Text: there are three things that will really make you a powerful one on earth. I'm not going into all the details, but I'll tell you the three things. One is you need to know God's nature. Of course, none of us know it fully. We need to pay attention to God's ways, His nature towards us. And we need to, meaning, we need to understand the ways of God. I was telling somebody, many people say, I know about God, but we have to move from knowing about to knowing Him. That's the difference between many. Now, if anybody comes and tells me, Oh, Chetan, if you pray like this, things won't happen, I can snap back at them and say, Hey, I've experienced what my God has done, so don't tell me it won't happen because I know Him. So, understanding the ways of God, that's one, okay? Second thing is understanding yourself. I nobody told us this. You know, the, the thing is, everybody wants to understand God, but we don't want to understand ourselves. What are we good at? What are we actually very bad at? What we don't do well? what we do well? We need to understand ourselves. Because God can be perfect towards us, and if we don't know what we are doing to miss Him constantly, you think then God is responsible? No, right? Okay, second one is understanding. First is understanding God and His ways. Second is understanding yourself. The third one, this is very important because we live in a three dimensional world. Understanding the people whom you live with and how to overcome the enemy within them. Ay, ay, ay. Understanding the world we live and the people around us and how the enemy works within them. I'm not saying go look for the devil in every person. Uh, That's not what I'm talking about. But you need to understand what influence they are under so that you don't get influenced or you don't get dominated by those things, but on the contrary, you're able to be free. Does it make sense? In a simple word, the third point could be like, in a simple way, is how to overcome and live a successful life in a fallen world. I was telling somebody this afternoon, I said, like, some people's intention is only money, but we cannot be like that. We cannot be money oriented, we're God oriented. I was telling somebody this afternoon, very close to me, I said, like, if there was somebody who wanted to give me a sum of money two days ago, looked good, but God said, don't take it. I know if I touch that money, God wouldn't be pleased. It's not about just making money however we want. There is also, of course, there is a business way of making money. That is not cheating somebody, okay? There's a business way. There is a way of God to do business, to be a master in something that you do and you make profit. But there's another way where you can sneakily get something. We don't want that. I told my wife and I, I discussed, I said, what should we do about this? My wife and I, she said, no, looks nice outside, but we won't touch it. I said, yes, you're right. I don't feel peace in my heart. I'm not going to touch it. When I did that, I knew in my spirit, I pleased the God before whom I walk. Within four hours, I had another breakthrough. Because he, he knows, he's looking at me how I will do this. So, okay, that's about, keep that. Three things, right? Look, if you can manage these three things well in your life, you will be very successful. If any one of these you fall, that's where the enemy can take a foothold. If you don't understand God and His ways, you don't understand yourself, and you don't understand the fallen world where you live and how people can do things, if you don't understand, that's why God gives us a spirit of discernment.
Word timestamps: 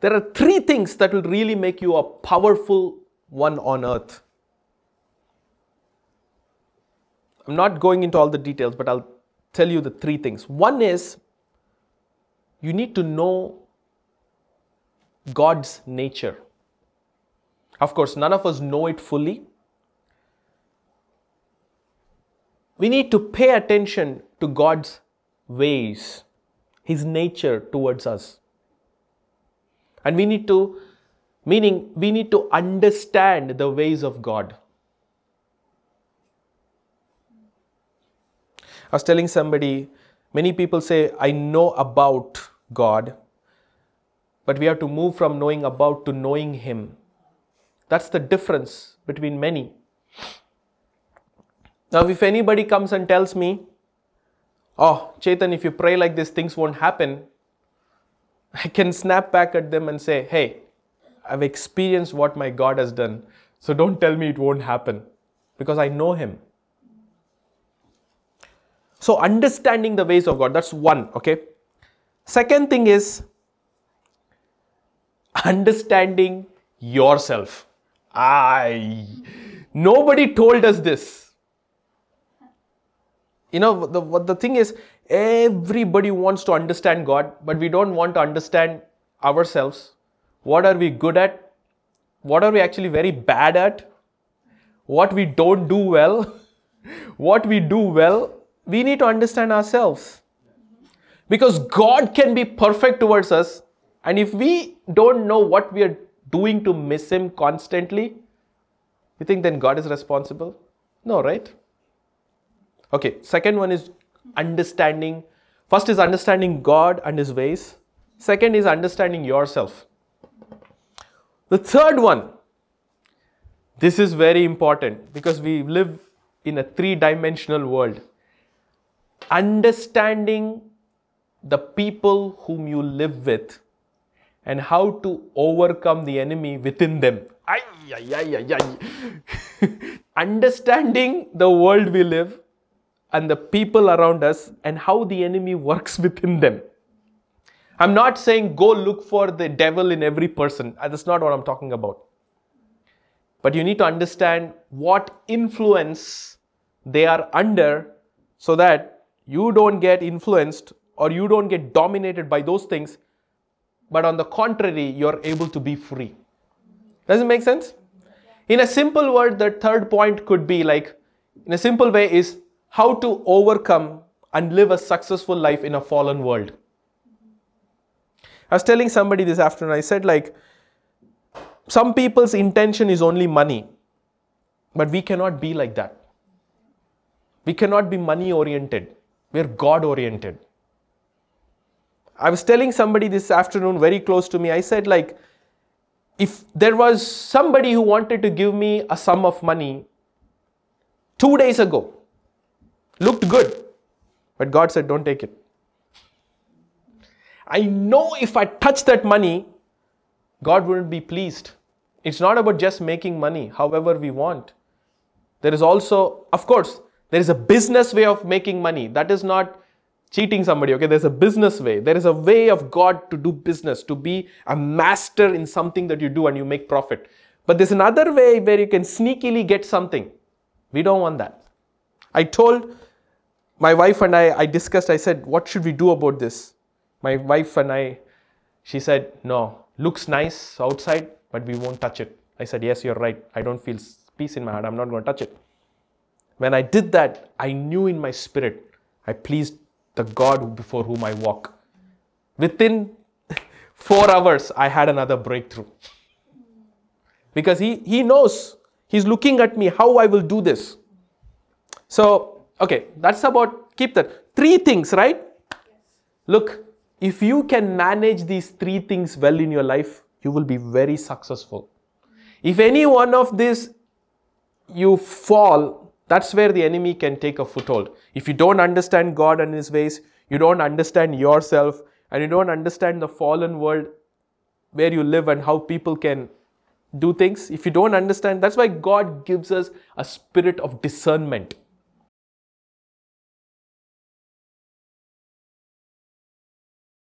there 0.00 0.12
are 0.12 0.20
three 0.34 0.60
things 0.60 0.96
that 0.96 1.12
will 1.12 1.22
really 1.22 1.54
make 1.54 1.82
you 1.82 1.96
a 1.96 2.02
powerful 2.02 2.98
one 3.28 3.58
on 3.58 3.84
earth. 3.84 4.22
I'm 7.46 7.56
not 7.56 7.80
going 7.80 8.02
into 8.02 8.18
all 8.18 8.28
the 8.28 8.38
details, 8.38 8.74
but 8.74 8.88
I'll 8.88 9.08
tell 9.52 9.68
you 9.68 9.80
the 9.80 9.90
three 9.90 10.18
things. 10.18 10.48
One 10.48 10.82
is 10.82 11.16
you 12.60 12.72
need 12.72 12.94
to 12.94 13.02
know 13.02 13.62
God's 15.32 15.80
nature. 15.86 16.36
Of 17.80 17.94
course, 17.94 18.16
none 18.16 18.32
of 18.32 18.44
us 18.44 18.60
know 18.60 18.86
it 18.86 19.00
fully. 19.00 19.42
We 22.76 22.88
need 22.88 23.10
to 23.10 23.18
pay 23.18 23.54
attention 23.54 24.22
to 24.40 24.48
God's 24.48 25.00
ways, 25.48 26.24
His 26.82 27.04
nature 27.04 27.60
towards 27.60 28.06
us. 28.06 28.38
And 30.04 30.16
we 30.16 30.26
need 30.26 30.46
to, 30.48 30.80
meaning, 31.44 31.90
we 31.94 32.10
need 32.10 32.30
to 32.30 32.48
understand 32.50 33.58
the 33.58 33.70
ways 33.70 34.02
of 34.02 34.22
God. 34.22 34.56
I 38.90 38.96
was 38.96 39.02
telling 39.02 39.28
somebody, 39.28 39.88
many 40.32 40.52
people 40.52 40.80
say, 40.80 41.12
I 41.18 41.30
know 41.30 41.72
about 41.72 42.40
God, 42.72 43.14
but 44.46 44.58
we 44.58 44.66
have 44.66 44.78
to 44.80 44.88
move 44.88 45.16
from 45.16 45.38
knowing 45.38 45.64
about 45.64 46.06
to 46.06 46.12
knowing 46.12 46.54
Him. 46.54 46.96
That's 47.88 48.08
the 48.08 48.18
difference 48.18 48.96
between 49.06 49.38
many. 49.38 49.72
Now, 51.92 52.06
if 52.06 52.22
anybody 52.22 52.64
comes 52.64 52.92
and 52.92 53.08
tells 53.08 53.34
me, 53.34 53.66
Oh, 54.78 55.12
Chetan, 55.20 55.52
if 55.52 55.64
you 55.64 55.72
pray 55.72 55.96
like 55.96 56.14
this, 56.14 56.30
things 56.30 56.56
won't 56.56 56.76
happen, 56.76 57.24
I 58.64 58.68
can 58.68 58.92
snap 58.92 59.30
back 59.30 59.54
at 59.54 59.70
them 59.70 59.88
and 59.88 60.00
say, 60.00 60.26
Hey, 60.30 60.58
I've 61.28 61.42
experienced 61.42 62.14
what 62.14 62.36
my 62.36 62.50
God 62.50 62.78
has 62.78 62.92
done, 62.92 63.22
so 63.60 63.74
don't 63.74 64.00
tell 64.00 64.16
me 64.16 64.28
it 64.28 64.38
won't 64.38 64.62
happen 64.62 65.02
because 65.58 65.78
I 65.78 65.88
know 65.88 66.12
Him. 66.12 66.38
So, 69.00 69.18
understanding 69.18 69.94
the 69.94 70.04
ways 70.04 70.26
of 70.26 70.38
God, 70.38 70.52
that's 70.52 70.72
one, 70.72 71.08
okay? 71.14 71.38
Second 72.24 72.68
thing 72.68 72.88
is 72.88 73.22
understanding 75.44 76.46
yourself. 76.80 77.66
I 78.12 79.06
nobody 79.72 80.34
told 80.34 80.64
us 80.64 80.80
this. 80.80 81.27
You 83.50 83.60
know, 83.60 83.86
the, 83.86 84.24
the 84.24 84.34
thing 84.34 84.56
is, 84.56 84.74
everybody 85.08 86.10
wants 86.10 86.44
to 86.44 86.52
understand 86.52 87.06
God, 87.06 87.32
but 87.44 87.58
we 87.58 87.68
don't 87.68 87.94
want 87.94 88.14
to 88.14 88.20
understand 88.20 88.82
ourselves. 89.24 89.92
What 90.42 90.66
are 90.66 90.76
we 90.76 90.90
good 90.90 91.16
at? 91.16 91.52
What 92.22 92.44
are 92.44 92.50
we 92.50 92.60
actually 92.60 92.88
very 92.88 93.10
bad 93.10 93.56
at? 93.56 93.90
What 94.86 95.12
we 95.12 95.24
don't 95.24 95.68
do 95.68 95.76
well? 95.76 96.34
what 97.16 97.46
we 97.46 97.60
do 97.60 97.78
well? 97.78 98.34
We 98.66 98.82
need 98.82 98.98
to 98.98 99.06
understand 99.06 99.52
ourselves. 99.52 100.20
Because 101.28 101.58
God 101.58 102.14
can 102.14 102.34
be 102.34 102.44
perfect 102.44 103.00
towards 103.00 103.32
us, 103.32 103.62
and 104.04 104.18
if 104.18 104.32
we 104.32 104.76
don't 104.94 105.26
know 105.26 105.38
what 105.38 105.72
we 105.72 105.82
are 105.82 105.96
doing 106.30 106.64
to 106.64 106.72
miss 106.72 107.10
Him 107.10 107.30
constantly, 107.30 108.14
you 109.20 109.26
think 109.26 109.42
then 109.42 109.58
God 109.58 109.78
is 109.78 109.86
responsible? 109.86 110.56
No, 111.04 111.22
right? 111.22 111.52
Okay, 112.92 113.16
second 113.22 113.58
one 113.58 113.70
is 113.70 113.90
understanding. 114.36 115.22
First 115.68 115.88
is 115.88 115.98
understanding 115.98 116.62
God 116.62 117.00
and 117.04 117.18
His 117.18 117.32
ways. 117.32 117.76
Second 118.16 118.56
is 118.56 118.66
understanding 118.66 119.24
yourself. 119.24 119.86
The 121.50 121.58
third 121.58 121.98
one, 121.98 122.30
this 123.78 123.98
is 123.98 124.12
very 124.12 124.44
important 124.44 125.12
because 125.12 125.40
we 125.40 125.62
live 125.62 125.98
in 126.44 126.58
a 126.58 126.64
three 126.64 126.94
dimensional 126.94 127.66
world. 127.66 128.00
Understanding 129.30 130.62
the 131.42 131.58
people 131.58 132.36
whom 132.40 132.66
you 132.66 132.82
live 132.82 133.26
with 133.26 133.60
and 134.44 134.60
how 134.60 134.90
to 135.02 135.22
overcome 135.36 136.04
the 136.04 136.18
enemy 136.18 136.56
within 136.58 137.00
them. 137.00 137.20
Ay, 137.46 137.60
ay, 137.94 138.44
ay. 138.54 139.58
Understanding 140.16 141.28
the 141.34 141.50
world 141.50 141.90
we 141.90 142.02
live 142.02 142.38
and 143.12 143.30
the 143.30 143.36
people 143.36 143.90
around 143.90 144.22
us 144.22 144.50
and 144.64 144.78
how 144.78 145.04
the 145.04 145.24
enemy 145.24 145.54
works 145.54 145.98
within 146.06 146.40
them. 146.40 146.60
I'm 147.80 147.94
not 147.94 148.18
saying 148.18 148.56
go 148.56 148.72
look 148.72 149.04
for 149.04 149.30
the 149.30 149.48
devil 149.48 149.92
in 149.92 150.02
every 150.02 150.28
person. 150.28 150.76
Uh, 150.80 150.88
That's 150.88 151.06
not 151.06 151.20
what 151.20 151.32
I'm 151.32 151.44
talking 151.44 151.72
about. 151.72 152.04
But 153.40 153.54
you 153.54 153.62
need 153.62 153.78
to 153.78 153.84
understand 153.84 154.52
what 154.70 155.22
influence 155.28 156.38
they 156.84 157.06
are 157.06 157.28
under 157.32 157.92
so 158.36 158.56
that 158.56 159.04
you 159.26 159.52
don't 159.52 159.78
get 159.78 160.02
influenced 160.02 160.72
or 160.96 161.12
you 161.12 161.28
don't 161.28 161.48
get 161.48 161.72
dominated 161.72 162.28
by 162.28 162.42
those 162.42 162.64
things, 162.64 162.98
but 163.90 164.04
on 164.04 164.16
the 164.16 164.24
contrary, 164.24 164.90
you're 164.90 165.20
able 165.22 165.48
to 165.48 165.60
be 165.60 165.76
free. 165.76 166.14
Does 167.06 167.20
it 167.20 167.26
make 167.26 167.42
sense? 167.42 167.74
In 168.48 168.60
a 168.60 168.66
simple 168.66 169.14
word, 169.14 169.38
the 169.38 169.52
third 169.52 169.88
point 169.90 170.26
could 170.26 170.46
be 170.46 170.64
like, 170.64 170.96
in 171.46 171.52
a 171.52 171.58
simple 171.58 171.90
way, 171.90 172.10
is 172.10 172.38
how 172.68 172.94
to 172.94 173.22
overcome 173.26 174.00
and 174.32 174.54
live 174.54 174.70
a 174.70 174.78
successful 174.78 175.36
life 175.36 175.64
in 175.64 175.74
a 175.74 175.80
fallen 175.80 176.22
world. 176.22 176.52
I 178.50 178.54
was 178.54 178.62
telling 178.62 178.88
somebody 178.88 179.24
this 179.24 179.38
afternoon, 179.38 179.74
I 179.74 179.80
said, 179.80 180.04
like, 180.04 180.34
some 181.68 181.92
people's 181.92 182.34
intention 182.34 182.88
is 182.88 183.02
only 183.02 183.26
money, 183.26 183.66
but 184.74 184.90
we 184.90 185.02
cannot 185.02 185.40
be 185.40 185.52
like 185.52 185.74
that. 185.74 185.96
We 187.44 187.54
cannot 187.54 187.90
be 187.90 187.96
money 187.96 188.32
oriented, 188.32 188.94
we're 189.32 189.46
God 189.46 189.84
oriented. 189.84 190.38
I 192.18 192.30
was 192.30 192.42
telling 192.42 192.72
somebody 192.72 193.08
this 193.08 193.30
afternoon, 193.30 193.78
very 193.78 194.00
close 194.00 194.28
to 194.30 194.38
me, 194.38 194.50
I 194.50 194.60
said, 194.60 194.86
like, 194.86 195.16
if 196.18 196.44
there 196.54 196.74
was 196.74 197.06
somebody 197.06 197.72
who 197.72 197.80
wanted 197.80 198.22
to 198.22 198.30
give 198.30 198.54
me 198.54 198.84
a 198.90 198.96
sum 198.96 199.24
of 199.24 199.40
money 199.42 199.86
two 201.16 201.36
days 201.36 201.60
ago, 201.60 201.94
looked 203.00 203.28
good, 203.28 203.64
but 204.36 204.50
God 204.50 204.72
said, 204.72 204.88
don't 204.88 205.04
take 205.04 205.22
it. 205.22 205.36
I 207.46 207.62
know 207.62 208.14
if 208.20 208.36
I 208.36 208.44
touch 208.44 208.84
that 208.84 209.04
money, 209.04 209.46
God 210.42 210.66
wouldn't 210.66 210.90
be 210.90 211.00
pleased. 211.00 211.52
It's 212.04 212.20
not 212.20 212.38
about 212.38 212.58
just 212.58 212.80
making 212.80 213.18
money 213.18 213.50
however 213.54 213.98
we 213.98 214.10
want. 214.10 214.52
There 215.40 215.54
is 215.54 215.62
also, 215.62 216.26
of 216.32 216.46
course, 216.46 216.80
there 217.10 217.20
is 217.20 217.28
a 217.28 217.34
business 217.34 217.94
way 217.94 218.04
of 218.04 218.24
making 218.24 218.60
money. 218.60 218.86
That 218.88 219.10
is 219.10 219.24
not 219.24 219.60
cheating 220.10 220.44
somebody, 220.44 220.74
okay? 220.74 220.86
There's 220.86 221.04
a 221.04 221.10
business 221.10 221.60
way. 221.60 221.80
There 221.80 221.96
is 221.96 222.04
a 222.04 222.12
way 222.12 222.50
of 222.50 222.70
God 222.70 223.10
to 223.10 223.16
do 223.16 223.32
business, 223.32 223.82
to 223.84 223.94
be 223.94 224.28
a 224.46 224.56
master 224.56 225.34
in 225.34 225.46
something 225.46 225.86
that 225.88 226.00
you 226.00 226.08
do 226.08 226.26
and 226.26 226.36
you 226.36 226.44
make 226.44 226.68
profit. 226.68 227.08
But 227.46 227.58
there's 227.58 227.72
another 227.72 228.12
way 228.12 228.40
where 228.40 228.58
you 228.58 228.66
can 228.66 228.82
sneakily 228.82 229.46
get 229.46 229.64
something. 229.64 230.10
We 230.72 230.82
don't 230.82 231.00
want 231.00 231.18
that. 231.18 231.37
I 232.18 232.24
told 232.24 232.74
my 233.60 233.74
wife 233.74 234.02
and 234.02 234.14
I, 234.16 234.24
I 234.42 234.46
discussed, 234.46 234.90
I 234.90 234.96
said, 234.96 235.24
what 235.24 235.46
should 235.46 235.64
we 235.64 235.72
do 235.72 235.90
about 235.90 236.18
this? 236.18 236.54
My 237.00 237.14
wife 237.16 237.56
and 237.56 237.72
I, 237.72 237.98
she 238.64 238.80
said, 238.80 239.12
no, 239.22 239.64
looks 239.78 240.08
nice 240.08 240.60
outside, 240.60 241.10
but 241.30 241.44
we 241.44 241.54
won't 241.54 241.80
touch 241.80 242.00
it. 242.00 242.18
I 242.40 242.44
said, 242.44 242.64
yes, 242.64 242.82
you're 242.82 242.96
right. 243.06 243.22
I 243.36 243.42
don't 243.42 243.62
feel 243.62 243.78
peace 244.16 244.36
in 244.36 244.44
my 244.44 244.50
heart. 244.50 244.64
I'm 244.64 244.76
not 244.76 244.88
going 244.90 245.04
to 245.04 245.06
touch 245.06 245.22
it. 245.22 245.36
When 246.38 246.54
I 246.54 246.62
did 246.62 246.90
that, 246.92 247.30
I 247.38 247.52
knew 247.52 247.86
in 247.86 248.00
my 248.00 248.10
spirit, 248.10 248.64
I 249.06 249.12
pleased 249.12 249.54
the 249.94 250.04
God 250.04 250.56
before 250.56 250.82
whom 250.82 251.04
I 251.04 251.14
walk. 251.14 251.54
Within 252.36 252.90
four 253.74 254.10
hours, 254.10 254.50
I 254.56 254.68
had 254.68 254.88
another 254.88 255.16
breakthrough. 255.16 255.66
Because 257.32 257.60
he, 257.60 257.76
he 257.76 258.02
knows, 258.02 258.56
he's 258.88 259.06
looking 259.06 259.38
at 259.38 259.56
me 259.56 259.68
how 259.68 259.98
I 259.98 260.06
will 260.06 260.22
do 260.22 260.40
this. 260.40 260.76
So, 261.88 262.42
okay, 262.60 262.84
that's 262.98 263.24
about, 263.24 263.74
keep 263.76 263.94
that. 263.94 264.34
Three 264.36 264.58
things, 264.58 264.92
right? 264.92 265.22
Look, 266.26 266.64
if 267.00 267.22
you 267.22 267.44
can 267.44 267.76
manage 267.76 268.24
these 268.24 268.50
three 268.50 268.80
things 268.80 269.16
well 269.16 269.40
in 269.40 269.50
your 269.50 269.62
life, 269.62 270.02
you 270.22 270.30
will 270.30 270.44
be 270.44 270.56
very 270.56 270.96
successful. 270.96 271.68
If 272.42 272.58
any 272.58 272.86
one 272.86 273.14
of 273.14 273.36
these 273.36 273.70
you 274.72 274.96
fall, 274.96 275.92
that's 276.08 276.34
where 276.34 276.52
the 276.52 276.62
enemy 276.62 276.94
can 276.94 277.18
take 277.18 277.38
a 277.38 277.44
foothold. 277.44 277.96
If 278.14 278.28
you 278.28 278.34
don't 278.34 278.60
understand 278.60 279.16
God 279.16 279.40
and 279.40 279.54
His 279.54 279.70
ways, 279.70 280.00
you 280.28 280.38
don't 280.38 280.60
understand 280.60 281.18
yourself, 281.18 281.80
and 282.10 282.22
you 282.22 282.28
don't 282.28 282.50
understand 282.50 283.02
the 283.02 283.08
fallen 283.08 283.58
world 283.58 283.86
where 284.72 284.92
you 284.92 285.02
live 285.02 285.28
and 285.28 285.42
how 285.42 285.58
people 285.58 285.96
can 285.96 286.28
do 286.98 287.12
things, 287.12 287.50
if 287.50 287.66
you 287.66 287.72
don't 287.72 287.94
understand, 287.94 288.42
that's 288.42 288.56
why 288.56 288.66
God 288.66 289.26
gives 289.26 289.50
us 289.50 289.70
a 289.96 290.04
spirit 290.04 290.58
of 290.60 290.80
discernment. 290.80 291.54